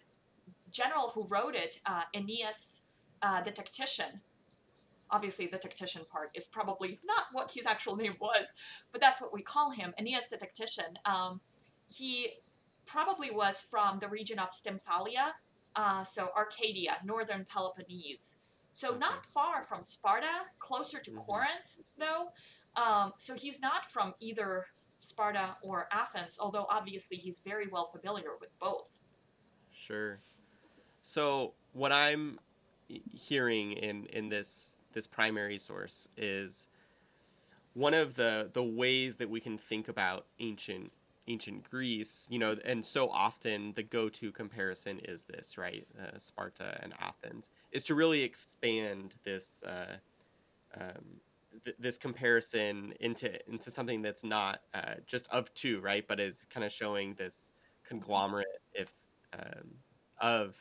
general 0.71 1.09
who 1.09 1.27
wrote 1.29 1.55
it, 1.55 1.81
uh, 1.87 2.03
Aeneas 2.15 2.83
uh, 3.23 3.41
the 3.43 3.51
tactician. 3.51 4.21
Obviously, 5.11 5.47
the 5.47 5.59
tactician 5.59 6.03
part 6.11 6.31
is 6.35 6.47
probably 6.47 6.99
not 7.05 7.25
what 7.33 7.51
his 7.51 7.67
actual 7.67 7.97
name 7.97 8.17
was, 8.21 8.47
but 8.93 9.01
that's 9.01 9.21
what 9.21 9.33
we 9.33 9.43
call 9.43 9.71
him, 9.71 9.95
Aeneas 9.99 10.29
the 10.31 10.37
tactician. 10.37 10.99
Um, 11.05 11.41
he 11.89 12.35
probably 12.85 13.31
was 13.31 13.63
from 13.71 13.99
the 13.99 14.09
region 14.09 14.39
of 14.39 14.51
Stymphalia, 14.51 15.33
uh, 15.77 16.03
so 16.05 16.31
Arcadia, 16.37 16.99
northern 17.05 17.45
Peloponnese. 17.45 18.37
So 18.73 18.91
okay. 18.91 18.99
not 18.99 19.27
far 19.27 19.63
from 19.63 19.83
Sparta, 19.83 20.27
closer 20.59 20.99
to 21.01 21.11
mm-hmm. 21.11 21.21
Corinth, 21.21 21.79
though. 21.99 22.33
Um, 22.77 23.13
so 23.19 23.35
he's 23.35 23.61
not 23.61 23.91
from 23.91 24.15
either 24.21 24.67
Sparta 25.01 25.55
or 25.63 25.89
Athens, 25.93 26.37
although 26.41 26.67
obviously 26.69 27.17
he's 27.17 27.41
very 27.41 27.69
well 27.69 27.91
familiar 27.93 28.31
with 28.41 28.51
both. 28.59 28.97
Sure. 29.73 30.19
So 31.03 31.55
what 31.73 31.93
I'm 31.93 32.39
hearing 32.89 33.73
in 33.73 34.07
in 34.07 34.29
this 34.29 34.76
this 34.97 35.07
primary 35.07 35.59
source 35.59 36.09
is 36.17 36.69
one 37.75 37.93
of 37.93 38.15
the 38.15 38.49
the 38.55 38.63
ways 38.63 39.19
that 39.19 39.29
we 39.29 39.41
can 39.41 39.59
think 39.59 39.89
about 39.89 40.25
ancient 40.41 40.91
ancient 41.29 41.69
Greece, 41.69 42.27
you 42.31 42.39
know, 42.39 42.57
and 42.65 42.85
so 42.85 43.11
often 43.11 43.73
the 43.75 43.83
go-to 43.83 44.31
comparison 44.33 45.01
is 45.01 45.25
this, 45.25 45.59
right? 45.59 45.87
Uh, 46.01 46.17
Sparta 46.19 46.79
and 46.83 46.95
Athens, 47.01 47.51
is 47.73 47.85
to 47.85 47.95
really 47.95 48.23
expand 48.23 49.17
this 49.25 49.63
uh, 49.65 49.97
um, 50.81 51.21
th- 51.65 51.77
this 51.79 51.99
comparison 51.99 52.95
into 53.01 53.29
into 53.53 53.71
something 53.71 54.01
that's 54.01 54.25
not 54.25 54.63
uh, 54.73 54.95
just 55.07 55.29
of 55.29 55.53
two, 55.53 55.79
right? 55.81 56.09
But 56.09 56.21
is 56.21 56.47
kind 56.49 56.65
of 56.65 56.73
showing 56.73 57.13
this 57.15 57.53
conglomerate 57.87 58.63
if 58.73 58.91
um, 59.35 59.75
of 60.23 60.57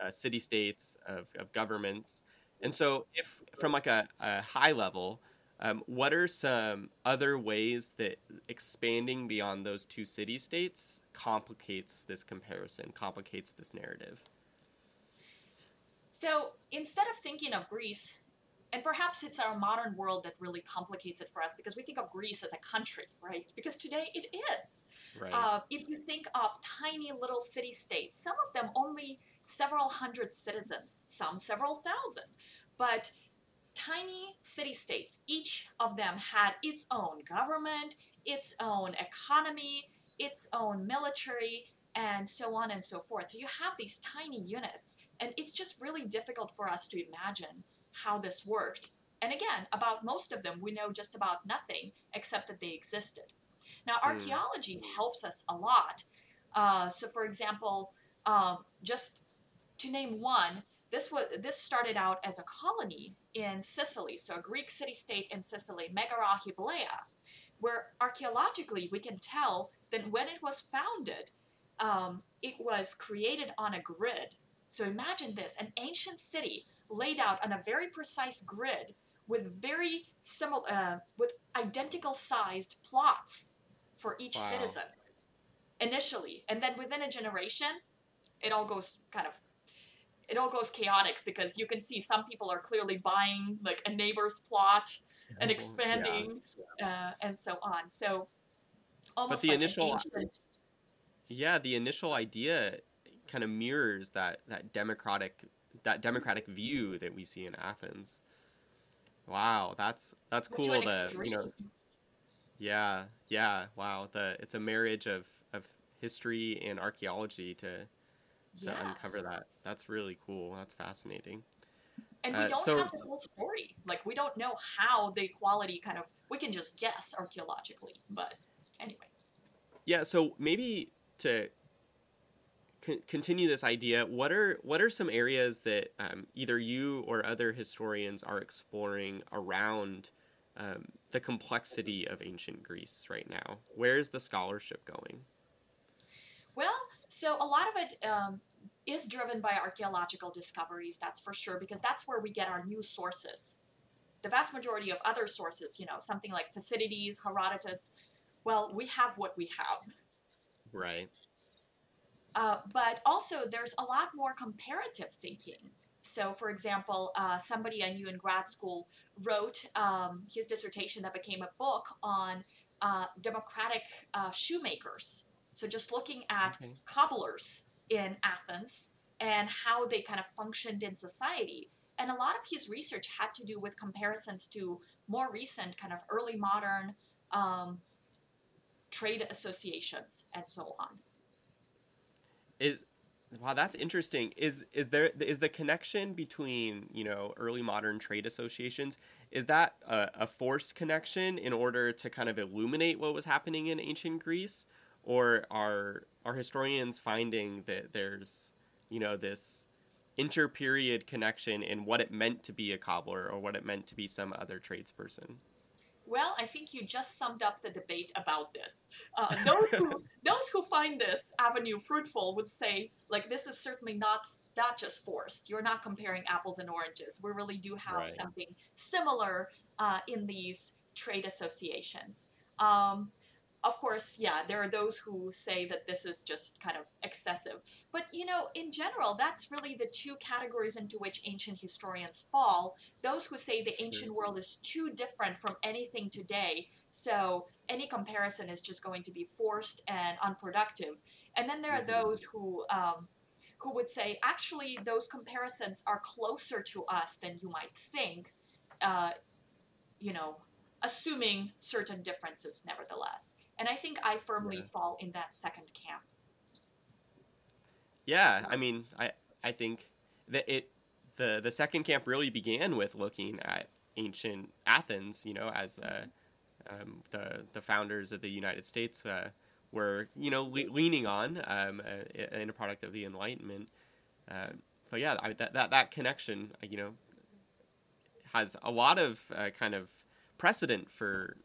uh, 0.00 0.08
city 0.08 0.38
states, 0.38 0.96
of, 1.08 1.26
of 1.36 1.52
governments. 1.52 2.22
And 2.62 2.74
so, 2.74 3.06
if 3.14 3.40
from 3.58 3.72
like 3.72 3.86
a, 3.86 4.06
a 4.20 4.40
high 4.42 4.72
level, 4.72 5.20
um, 5.60 5.82
what 5.86 6.12
are 6.12 6.26
some 6.26 6.90
other 7.04 7.38
ways 7.38 7.92
that 7.96 8.16
expanding 8.48 9.28
beyond 9.28 9.64
those 9.64 9.86
two 9.86 10.04
city 10.04 10.38
states 10.38 11.02
complicates 11.12 12.02
this 12.02 12.24
comparison, 12.24 12.90
complicates 12.94 13.52
this 13.52 13.72
narrative? 13.72 14.20
So 16.10 16.50
instead 16.72 17.06
of 17.08 17.16
thinking 17.16 17.54
of 17.54 17.68
Greece, 17.68 18.12
and 18.72 18.82
perhaps 18.82 19.22
it's 19.22 19.38
our 19.38 19.56
modern 19.56 19.96
world 19.96 20.24
that 20.24 20.34
really 20.40 20.62
complicates 20.62 21.20
it 21.20 21.30
for 21.32 21.42
us 21.42 21.50
because 21.56 21.76
we 21.76 21.82
think 21.82 21.98
of 21.98 22.10
Greece 22.10 22.42
as 22.42 22.52
a 22.52 22.58
country, 22.58 23.04
right? 23.22 23.44
Because 23.54 23.76
today 23.76 24.08
it 24.14 24.34
is. 24.52 24.86
Right. 25.20 25.32
Uh, 25.32 25.60
if 25.70 25.88
you 25.88 25.96
think 25.96 26.26
of 26.34 26.50
tiny 26.62 27.12
little 27.20 27.40
city 27.40 27.70
states, 27.70 28.20
some 28.20 28.34
of 28.46 28.54
them 28.54 28.70
only 28.74 29.20
several 29.44 29.88
hundred 29.88 30.34
citizens, 30.34 31.02
some 31.06 31.38
several 31.38 31.76
thousand. 31.76 32.24
But 32.78 33.10
tiny 33.74 34.36
city 34.42 34.72
states, 34.72 35.18
each 35.26 35.68
of 35.80 35.96
them 35.96 36.16
had 36.18 36.52
its 36.62 36.86
own 36.90 37.20
government, 37.28 37.96
its 38.24 38.54
own 38.60 38.94
economy, 38.94 39.84
its 40.18 40.46
own 40.52 40.86
military, 40.86 41.66
and 41.94 42.28
so 42.28 42.54
on 42.54 42.70
and 42.70 42.84
so 42.84 43.00
forth. 43.00 43.30
So 43.30 43.38
you 43.38 43.46
have 43.46 43.74
these 43.78 44.00
tiny 44.00 44.42
units, 44.42 44.94
and 45.20 45.32
it's 45.36 45.52
just 45.52 45.80
really 45.80 46.02
difficult 46.02 46.52
for 46.54 46.68
us 46.68 46.86
to 46.88 47.06
imagine 47.06 47.62
how 47.92 48.18
this 48.18 48.46
worked. 48.46 48.90
And 49.20 49.32
again, 49.32 49.66
about 49.72 50.04
most 50.04 50.32
of 50.32 50.42
them, 50.42 50.58
we 50.60 50.72
know 50.72 50.90
just 50.90 51.14
about 51.14 51.46
nothing 51.46 51.92
except 52.14 52.48
that 52.48 52.60
they 52.60 52.70
existed. 52.70 53.24
Now, 53.86 53.94
hmm. 54.02 54.10
archaeology 54.10 54.76
mm. 54.76 54.96
helps 54.96 55.24
us 55.24 55.44
a 55.48 55.56
lot. 55.56 56.02
Uh, 56.54 56.88
so, 56.88 57.08
for 57.08 57.24
example, 57.24 57.92
um, 58.26 58.58
just 58.82 59.22
to 59.78 59.90
name 59.90 60.20
one, 60.20 60.62
this 60.90 61.10
was 61.10 61.24
this 61.40 61.58
started 61.58 61.96
out 61.96 62.18
as 62.22 62.38
a 62.38 62.44
colony 62.44 63.14
in 63.34 63.62
Sicily, 63.62 64.18
so 64.18 64.34
a 64.34 64.40
Greek 64.40 64.70
city-state 64.70 65.26
in 65.30 65.42
Sicily, 65.42 65.90
Megara 65.92 66.38
Hyblaea, 66.44 66.98
where 67.60 67.86
archaeologically 68.00 68.90
we 68.92 68.98
can 68.98 69.18
tell 69.18 69.70
that 69.90 70.08
when 70.10 70.28
it 70.28 70.42
was 70.42 70.64
founded, 70.70 71.30
um, 71.80 72.22
it 72.42 72.54
was 72.60 72.94
created 72.94 73.52
on 73.56 73.74
a 73.74 73.80
grid. 73.80 74.34
So 74.68 74.84
imagine 74.84 75.34
this: 75.34 75.54
an 75.58 75.72
ancient 75.78 76.20
city 76.20 76.66
laid 76.90 77.18
out 77.18 77.42
on 77.42 77.52
a 77.52 77.62
very 77.64 77.88
precise 77.88 78.42
grid 78.42 78.94
with 79.28 79.60
very 79.62 80.04
similar, 80.22 80.70
uh, 80.70 80.98
with 81.16 81.32
identical 81.56 82.12
sized 82.12 82.76
plots 82.84 83.48
for 83.96 84.16
each 84.18 84.36
wow. 84.36 84.50
citizen 84.50 84.82
initially, 85.80 86.44
and 86.48 86.62
then 86.62 86.74
within 86.76 87.02
a 87.02 87.08
generation, 87.08 87.80
it 88.42 88.52
all 88.52 88.66
goes 88.66 88.98
kind 89.10 89.26
of 89.26 89.32
it 90.28 90.38
all 90.38 90.50
goes 90.50 90.70
chaotic 90.70 91.16
because 91.24 91.58
you 91.58 91.66
can 91.66 91.80
see 91.80 92.00
some 92.00 92.24
people 92.24 92.50
are 92.50 92.60
clearly 92.60 92.96
buying 92.98 93.58
like 93.64 93.82
a 93.86 93.90
neighbor's 93.90 94.40
plot 94.48 94.88
and 95.40 95.50
expanding 95.50 96.40
yeah. 96.78 96.86
uh, 96.88 97.10
and 97.20 97.38
so 97.38 97.58
on. 97.62 97.88
So 97.88 98.28
almost 99.16 99.42
but 99.42 99.42
the 99.42 99.48
like 99.48 99.56
initial 99.56 100.00
yeah 101.28 101.58
the 101.58 101.74
initial 101.74 102.14
idea 102.14 102.76
kind 103.26 103.44
of 103.44 103.50
mirrors 103.50 104.10
that 104.10 104.38
that 104.48 104.72
democratic 104.72 105.44
that 105.84 106.00
democratic 106.02 106.46
view 106.46 106.98
that 106.98 107.14
we 107.14 107.24
see 107.24 107.46
in 107.46 107.54
Athens. 107.56 108.20
Wow, 109.26 109.74
that's 109.76 110.14
that's 110.30 110.48
cool. 110.48 110.66
The 110.66 111.12
you 111.24 111.30
know, 111.30 111.48
yeah, 112.58 113.04
yeah. 113.28 113.66
Wow, 113.76 114.08
the 114.12 114.36
it's 114.40 114.54
a 114.54 114.60
marriage 114.60 115.06
of 115.06 115.26
of 115.52 115.64
history 116.00 116.60
and 116.64 116.78
archaeology 116.78 117.54
to 117.54 117.86
to 118.60 118.66
yeah. 118.66 118.88
uncover 118.88 119.22
that. 119.22 119.46
That's 119.64 119.88
really 119.88 120.18
cool. 120.24 120.54
That's 120.54 120.74
fascinating. 120.74 121.42
And 122.24 122.36
we 122.36 122.42
uh, 122.42 122.48
don't 122.48 122.64
so, 122.64 122.78
have 122.78 122.90
the 122.92 122.98
whole 122.98 123.20
story. 123.20 123.74
Like 123.86 124.04
we 124.06 124.14
don't 124.14 124.36
know 124.36 124.52
how 124.78 125.10
the 125.10 125.24
equality 125.24 125.80
kind 125.84 125.98
of 125.98 126.04
we 126.28 126.38
can 126.38 126.52
just 126.52 126.78
guess 126.78 127.14
archaeologically, 127.18 127.94
but 128.10 128.34
anyway. 128.80 128.98
Yeah, 129.84 130.04
so 130.04 130.34
maybe 130.38 130.90
to 131.18 131.48
continue 133.06 133.48
this 133.48 133.64
idea, 133.64 134.04
what 134.06 134.32
are 134.32 134.58
what 134.62 134.80
are 134.80 134.90
some 134.90 135.08
areas 135.08 135.60
that 135.60 135.88
um, 135.98 136.26
either 136.34 136.58
you 136.58 137.04
or 137.06 137.24
other 137.24 137.52
historians 137.52 138.22
are 138.22 138.38
exploring 138.38 139.22
around 139.32 140.10
um, 140.56 140.84
the 141.10 141.20
complexity 141.20 142.06
of 142.08 142.20
ancient 142.22 142.62
Greece 142.62 143.06
right 143.08 143.28
now? 143.28 143.58
Where 143.76 143.98
is 143.98 144.10
the 144.10 144.20
scholarship 144.20 144.84
going? 144.84 145.20
Well, 146.54 146.74
so 147.14 147.36
a 147.42 147.44
lot 147.44 147.66
of 147.68 147.82
it 147.82 148.06
um, 148.08 148.40
is 148.86 149.06
driven 149.06 149.42
by 149.42 149.52
archaeological 149.62 150.30
discoveries, 150.30 150.96
that's 150.98 151.20
for 151.20 151.34
sure, 151.34 151.58
because 151.60 151.78
that's 151.80 152.08
where 152.08 152.20
we 152.20 152.30
get 152.30 152.48
our 152.48 152.64
new 152.64 152.82
sources. 152.82 153.56
The 154.22 154.30
vast 154.30 154.54
majority 154.54 154.90
of 154.90 154.96
other 155.04 155.26
sources, 155.26 155.78
you 155.78 155.84
know, 155.84 155.96
something 156.00 156.32
like 156.32 156.46
Thucydides, 156.54 157.18
Herodotus, 157.22 157.90
well, 158.44 158.72
we 158.74 158.86
have 158.86 159.12
what 159.18 159.36
we 159.36 159.50
have. 159.58 159.80
Right. 160.72 161.10
Uh, 162.34 162.56
but 162.72 163.02
also, 163.04 163.40
there's 163.50 163.74
a 163.78 163.82
lot 163.82 164.08
more 164.14 164.32
comparative 164.32 165.12
thinking. 165.20 165.68
So, 166.00 166.32
for 166.32 166.48
example, 166.48 167.12
uh, 167.16 167.36
somebody 167.36 167.84
I 167.84 167.92
knew 167.92 168.08
in 168.08 168.16
grad 168.16 168.48
school 168.48 168.88
wrote 169.22 169.62
um, 169.76 170.22
his 170.32 170.46
dissertation 170.46 171.02
that 171.02 171.12
became 171.12 171.42
a 171.42 171.50
book 171.58 171.84
on 172.02 172.42
uh, 172.80 173.04
democratic 173.20 173.82
uh, 174.14 174.30
shoemakers 174.30 175.24
so 175.54 175.66
just 175.66 175.92
looking 175.92 176.24
at 176.30 176.56
okay. 176.62 176.72
cobblers 176.86 177.64
in 177.90 178.16
Athens 178.22 178.90
and 179.20 179.48
how 179.48 179.86
they 179.86 180.00
kind 180.00 180.18
of 180.18 180.26
functioned 180.36 180.82
in 180.82 180.96
society. 180.96 181.70
And 181.98 182.10
a 182.10 182.14
lot 182.14 182.34
of 182.34 182.40
his 182.50 182.68
research 182.68 183.08
had 183.18 183.28
to 183.34 183.44
do 183.44 183.60
with 183.60 183.76
comparisons 183.78 184.46
to 184.48 184.80
more 185.08 185.30
recent, 185.30 185.76
kind 185.76 185.92
of 185.92 186.00
early 186.10 186.36
modern 186.36 186.94
um, 187.32 187.78
trade 188.90 189.26
associations 189.30 190.24
and 190.34 190.44
so 190.46 190.74
on. 190.78 190.88
Is 192.58 192.86
wow, 193.40 193.54
that's 193.54 193.74
interesting. 193.74 194.32
Is 194.36 194.64
is 194.72 194.88
there 194.88 195.10
is 195.20 195.38
the 195.38 195.48
connection 195.48 196.14
between 196.14 196.86
you 196.92 197.04
know 197.04 197.34
early 197.36 197.62
modern 197.62 197.98
trade 197.98 198.26
associations? 198.26 198.98
Is 199.30 199.46
that 199.46 199.74
a, 199.86 200.08
a 200.20 200.26
forced 200.26 200.74
connection 200.74 201.38
in 201.38 201.52
order 201.52 201.92
to 201.92 202.10
kind 202.10 202.28
of 202.28 202.38
illuminate 202.38 202.98
what 202.98 203.14
was 203.14 203.24
happening 203.24 203.68
in 203.68 203.80
ancient 203.80 204.22
Greece, 204.22 204.66
or 205.04 205.44
are 205.50 206.06
are 206.24 206.34
historians 206.34 206.98
finding 206.98 207.62
that 207.66 207.92
there's 207.92 208.52
you 208.90 209.00
know 209.00 209.16
this 209.16 209.66
interperiod 210.18 211.06
connection 211.06 211.62
in 211.62 211.84
what 211.84 212.00
it 212.00 212.10
meant 212.10 212.42
to 212.44 212.52
be 212.52 212.72
a 212.72 212.78
cobbler 212.78 213.28
or 213.30 213.38
what 213.38 213.56
it 213.56 213.64
meant 213.64 213.86
to 213.86 213.94
be 213.94 214.06
some 214.06 214.34
other 214.38 214.60
tradesperson? 214.60 215.36
Well, 216.06 216.34
I 216.38 216.46
think 216.46 216.74
you 216.74 216.84
just 216.84 217.16
summed 217.18 217.42
up 217.42 217.62
the 217.62 217.70
debate 217.70 218.12
about 218.16 218.52
this. 218.52 218.88
Uh, 219.16 219.34
those, 219.46 219.68
who, 219.70 220.02
those 220.24 220.48
who 220.52 220.62
find 220.62 221.00
this 221.00 221.32
avenue 221.38 221.78
fruitful 221.78 222.34
would 222.36 222.50
say, 222.50 222.90
like, 223.08 223.30
this 223.30 223.46
is 223.46 223.58
certainly 223.58 223.94
not 223.94 224.20
not 224.54 224.78
just 224.78 225.02
forced. 225.02 225.48
You're 225.48 225.62
not 225.62 225.82
comparing 225.82 226.24
apples 226.28 226.58
and 226.58 226.68
oranges. 226.68 227.18
We 227.22 227.30
really 227.30 227.56
do 227.56 227.74
have 227.76 227.94
right. 227.94 228.10
something 228.10 228.46
similar 228.74 229.48
uh, 229.78 230.00
in 230.08 230.26
these 230.26 230.72
trade 230.94 231.24
associations. 231.24 232.26
Um, 232.58 233.10
of 233.64 233.78
course, 233.78 234.16
yeah, 234.18 234.40
there 234.48 234.60
are 234.60 234.68
those 234.68 234.98
who 234.98 235.30
say 235.32 235.66
that 235.66 235.86
this 235.86 236.04
is 236.04 236.22
just 236.22 236.60
kind 236.60 236.76
of 236.76 236.84
excessive. 237.04 237.60
But, 237.92 238.06
you 238.12 238.26
know, 238.26 238.48
in 238.54 238.72
general, 238.72 239.14
that's 239.16 239.52
really 239.52 239.76
the 239.78 239.86
two 239.92 240.16
categories 240.16 240.76
into 240.76 240.98
which 240.98 241.22
ancient 241.24 241.60
historians 241.60 242.24
fall. 242.32 242.74
Those 243.02 243.26
who 243.26 243.38
say 243.38 243.62
the 243.62 243.80
ancient 243.80 244.12
world 244.12 244.36
is 244.36 244.56
too 244.56 244.90
different 244.90 245.38
from 245.38 245.56
anything 245.62 246.10
today, 246.10 246.68
so 246.90 247.46
any 247.68 247.86
comparison 247.86 248.48
is 248.48 248.60
just 248.60 248.82
going 248.82 249.02
to 249.04 249.12
be 249.12 249.28
forced 249.36 249.80
and 249.86 250.18
unproductive. 250.22 250.96
And 251.36 251.48
then 251.48 251.62
there 251.62 251.72
are 251.72 251.82
mm-hmm. 251.82 252.02
those 252.02 252.22
who, 252.24 252.64
um, 252.70 253.06
who 253.58 253.72
would 253.74 253.90
say, 253.90 254.18
actually, 254.24 254.76
those 254.84 255.06
comparisons 255.06 255.84
are 255.86 256.00
closer 256.04 256.60
to 256.62 256.84
us 256.86 257.14
than 257.22 257.38
you 257.40 257.48
might 257.48 257.70
think, 257.92 258.34
uh, 258.80 259.12
you 260.00 260.12
know, 260.12 260.36
assuming 260.82 261.52
certain 261.60 262.02
differences 262.02 262.64
nevertheless. 262.66 263.36
And 263.62 263.68
I 263.68 263.76
think 263.76 264.00
I 264.02 264.16
firmly 264.16 264.56
yeah. 264.56 264.62
fall 264.72 264.96
in 264.98 265.12
that 265.12 265.36
second 265.36 265.72
camp. 265.72 266.02
Yeah, 268.06 268.44
I 268.48 268.56
mean, 268.56 268.86
I 268.98 269.12
I 269.44 269.52
think 269.52 269.88
that 270.26 270.52
it 270.52 270.68
the 271.14 271.40
the 271.40 271.52
second 271.52 271.84
camp 271.84 272.08
really 272.08 272.28
began 272.28 272.76
with 272.76 272.96
looking 272.96 273.38
at 273.42 273.68
ancient 273.96 274.52
Athens, 274.66 275.24
you 275.24 275.32
know, 275.32 275.48
as 275.54 275.78
uh, 275.78 276.06
um, 276.70 277.04
the 277.12 277.44
the 277.52 277.60
founders 277.60 278.10
of 278.10 278.20
the 278.20 278.28
United 278.28 278.64
States 278.64 279.06
uh, 279.06 279.28
were, 279.70 280.08
you 280.16 280.32
know, 280.32 280.42
le- 280.42 280.72
leaning 280.72 281.06
on 281.06 281.40
um, 281.46 281.80
uh, 281.86 282.36
in 282.36 282.50
a 282.50 282.52
product 282.52 282.82
of 282.82 282.92
the 282.92 283.04
Enlightenment. 283.04 283.68
Uh, 284.28 284.48
but 284.90 284.98
yeah, 284.98 285.14
I, 285.22 285.34
that 285.34 285.52
that 285.52 285.70
that 285.70 285.92
connection, 285.92 286.50
uh, 286.64 286.66
you 286.68 286.78
know, 286.78 286.94
has 288.32 288.56
a 288.64 288.72
lot 288.72 288.98
of 288.98 289.22
uh, 289.36 289.50
kind 289.50 289.76
of 289.76 289.88
precedent 290.36 290.90
for 290.90 291.36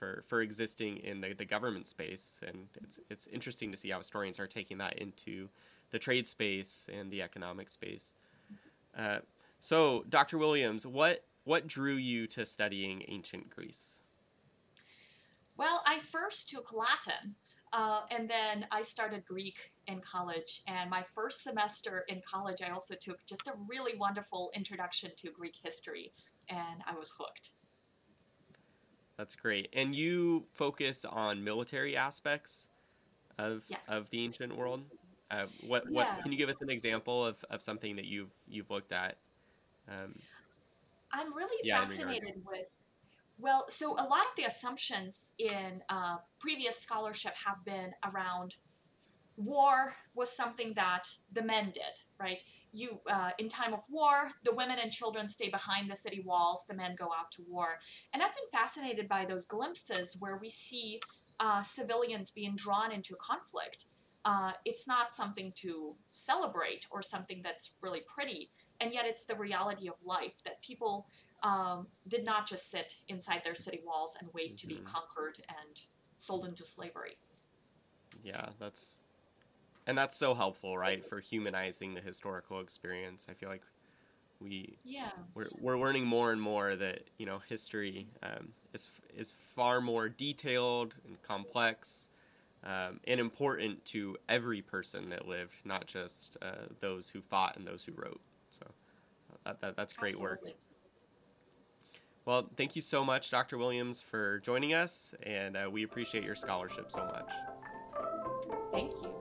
for 0.00 0.24
for 0.26 0.40
existing 0.40 0.96
in 0.96 1.20
the, 1.20 1.34
the 1.34 1.44
government 1.44 1.86
space 1.86 2.40
and 2.46 2.66
it's 2.82 2.98
it's 3.10 3.26
interesting 3.28 3.70
to 3.70 3.76
see 3.76 3.90
how 3.90 3.98
historians 3.98 4.40
are 4.40 4.46
taking 4.46 4.78
that 4.78 4.98
into 4.98 5.48
the 5.90 5.98
trade 5.98 6.26
space 6.26 6.88
and 6.92 7.10
the 7.10 7.22
economic 7.22 7.68
space 7.68 8.14
uh, 8.98 9.18
so 9.60 10.04
dr 10.08 10.36
williams 10.36 10.86
what 10.86 11.24
what 11.44 11.66
drew 11.66 11.94
you 11.94 12.26
to 12.26 12.44
studying 12.46 13.04
ancient 13.08 13.48
greece 13.50 14.00
well 15.56 15.82
i 15.86 16.00
first 16.10 16.48
took 16.48 16.72
latin 16.72 17.36
uh, 17.72 18.00
and 18.10 18.28
then 18.28 18.66
I 18.72 18.82
started 18.82 19.24
Greek 19.24 19.56
in 19.86 20.00
college. 20.00 20.62
And 20.66 20.90
my 20.90 21.04
first 21.14 21.44
semester 21.44 22.04
in 22.08 22.20
college, 22.28 22.62
I 22.66 22.70
also 22.70 22.96
took 23.00 23.24
just 23.26 23.46
a 23.46 23.52
really 23.68 23.96
wonderful 23.96 24.50
introduction 24.56 25.12
to 25.18 25.30
Greek 25.30 25.54
history, 25.62 26.12
and 26.48 26.82
I 26.84 26.98
was 26.98 27.12
hooked. 27.16 27.50
That's 29.20 29.36
great. 29.36 29.68
And 29.74 29.94
you 29.94 30.46
focus 30.54 31.04
on 31.04 31.44
military 31.44 31.94
aspects 31.94 32.70
of 33.36 33.62
yes. 33.68 33.80
of 33.86 34.08
the 34.08 34.24
ancient 34.24 34.56
world. 34.56 34.82
Uh, 35.30 35.44
what 35.66 35.84
what 35.90 36.06
yeah. 36.06 36.22
can 36.22 36.32
you 36.32 36.38
give 36.38 36.48
us 36.48 36.62
an 36.62 36.70
example 36.70 37.26
of, 37.26 37.36
of 37.50 37.60
something 37.60 37.96
that 37.96 38.06
you've 38.06 38.30
you've 38.48 38.70
looked 38.70 38.92
at? 38.92 39.18
Um, 39.90 40.14
I'm 41.12 41.34
really 41.34 41.54
yeah, 41.62 41.84
fascinated 41.84 42.36
with. 42.46 42.64
Well, 43.38 43.66
so 43.68 43.92
a 43.92 44.06
lot 44.08 44.22
of 44.22 44.36
the 44.38 44.44
assumptions 44.44 45.32
in 45.36 45.82
uh, 45.90 46.16
previous 46.38 46.78
scholarship 46.78 47.34
have 47.44 47.62
been 47.66 47.92
around 48.10 48.56
war 49.36 49.96
was 50.14 50.34
something 50.34 50.72
that 50.76 51.04
the 51.34 51.42
men 51.42 51.66
did, 51.74 51.94
right? 52.18 52.42
You 52.72 53.00
uh, 53.10 53.30
in 53.38 53.48
time 53.48 53.72
of 53.72 53.80
war 53.88 54.30
the 54.44 54.54
women 54.54 54.78
and 54.82 54.90
children 54.92 55.28
stay 55.28 55.48
behind 55.48 55.90
the 55.90 55.96
city 55.96 56.22
walls 56.24 56.64
the 56.68 56.74
men 56.74 56.94
go 56.98 57.06
out 57.16 57.30
to 57.30 57.42
war 57.48 57.78
and 58.12 58.22
i've 58.22 58.34
been 58.34 58.60
fascinated 58.60 59.08
by 59.08 59.24
those 59.24 59.46
glimpses 59.46 60.16
where 60.18 60.36
we 60.36 60.48
see 60.48 61.00
uh, 61.40 61.62
civilians 61.62 62.30
being 62.30 62.54
drawn 62.56 62.92
into 62.92 63.14
conflict 63.16 63.86
uh, 64.26 64.52
it's 64.66 64.86
not 64.86 65.14
something 65.14 65.50
to 65.56 65.94
celebrate 66.12 66.86
or 66.90 67.00
something 67.00 67.40
that's 67.42 67.76
really 67.82 68.02
pretty 68.06 68.50
and 68.80 68.92
yet 68.92 69.06
it's 69.06 69.24
the 69.24 69.34
reality 69.34 69.88
of 69.88 69.94
life 70.04 70.42
that 70.44 70.60
people 70.60 71.06
um, 71.42 71.86
did 72.08 72.24
not 72.24 72.46
just 72.46 72.70
sit 72.70 72.96
inside 73.08 73.40
their 73.42 73.54
city 73.54 73.80
walls 73.86 74.16
and 74.20 74.28
wait 74.34 74.48
mm-hmm. 74.48 74.56
to 74.56 74.66
be 74.66 74.74
mm-hmm. 74.74 74.84
conquered 74.84 75.38
and 75.48 75.80
sold 76.18 76.44
into 76.44 76.66
slavery 76.66 77.16
yeah 78.22 78.50
that's 78.58 79.04
and 79.86 79.96
that's 79.96 80.16
so 80.16 80.34
helpful, 80.34 80.76
right, 80.76 81.04
for 81.04 81.20
humanizing 81.20 81.94
the 81.94 82.00
historical 82.00 82.60
experience. 82.60 83.26
I 83.28 83.34
feel 83.34 83.48
like 83.48 83.62
we 84.40 84.78
yeah 84.84 85.10
we're, 85.34 85.48
we're 85.58 85.78
learning 85.78 86.06
more 86.06 86.32
and 86.32 86.40
more 86.40 86.74
that 86.74 87.02
you 87.18 87.26
know 87.26 87.40
history 87.48 88.08
um, 88.22 88.48
is 88.72 88.88
is 89.14 89.32
far 89.32 89.80
more 89.80 90.08
detailed 90.08 90.94
and 91.06 91.20
complex 91.22 92.08
um, 92.64 93.00
and 93.06 93.20
important 93.20 93.84
to 93.86 94.16
every 94.28 94.60
person 94.60 95.08
that 95.10 95.26
lived, 95.26 95.54
not 95.64 95.86
just 95.86 96.36
uh, 96.42 96.66
those 96.80 97.08
who 97.08 97.20
fought 97.20 97.56
and 97.56 97.66
those 97.66 97.82
who 97.84 97.92
wrote. 97.92 98.20
So 98.50 98.66
that, 99.44 99.60
that 99.60 99.76
that's 99.76 99.92
great 99.94 100.14
Absolutely. 100.14 100.50
work. 100.50 100.56
Well, 102.26 102.50
thank 102.56 102.76
you 102.76 102.82
so 102.82 103.02
much, 103.02 103.30
Dr. 103.30 103.56
Williams, 103.56 104.02
for 104.02 104.40
joining 104.40 104.74
us, 104.74 105.14
and 105.22 105.56
uh, 105.56 105.68
we 105.70 105.84
appreciate 105.84 106.22
your 106.22 106.34
scholarship 106.34 106.90
so 106.90 107.04
much. 107.06 107.30
Thank 108.72 108.92
you. 109.02 109.19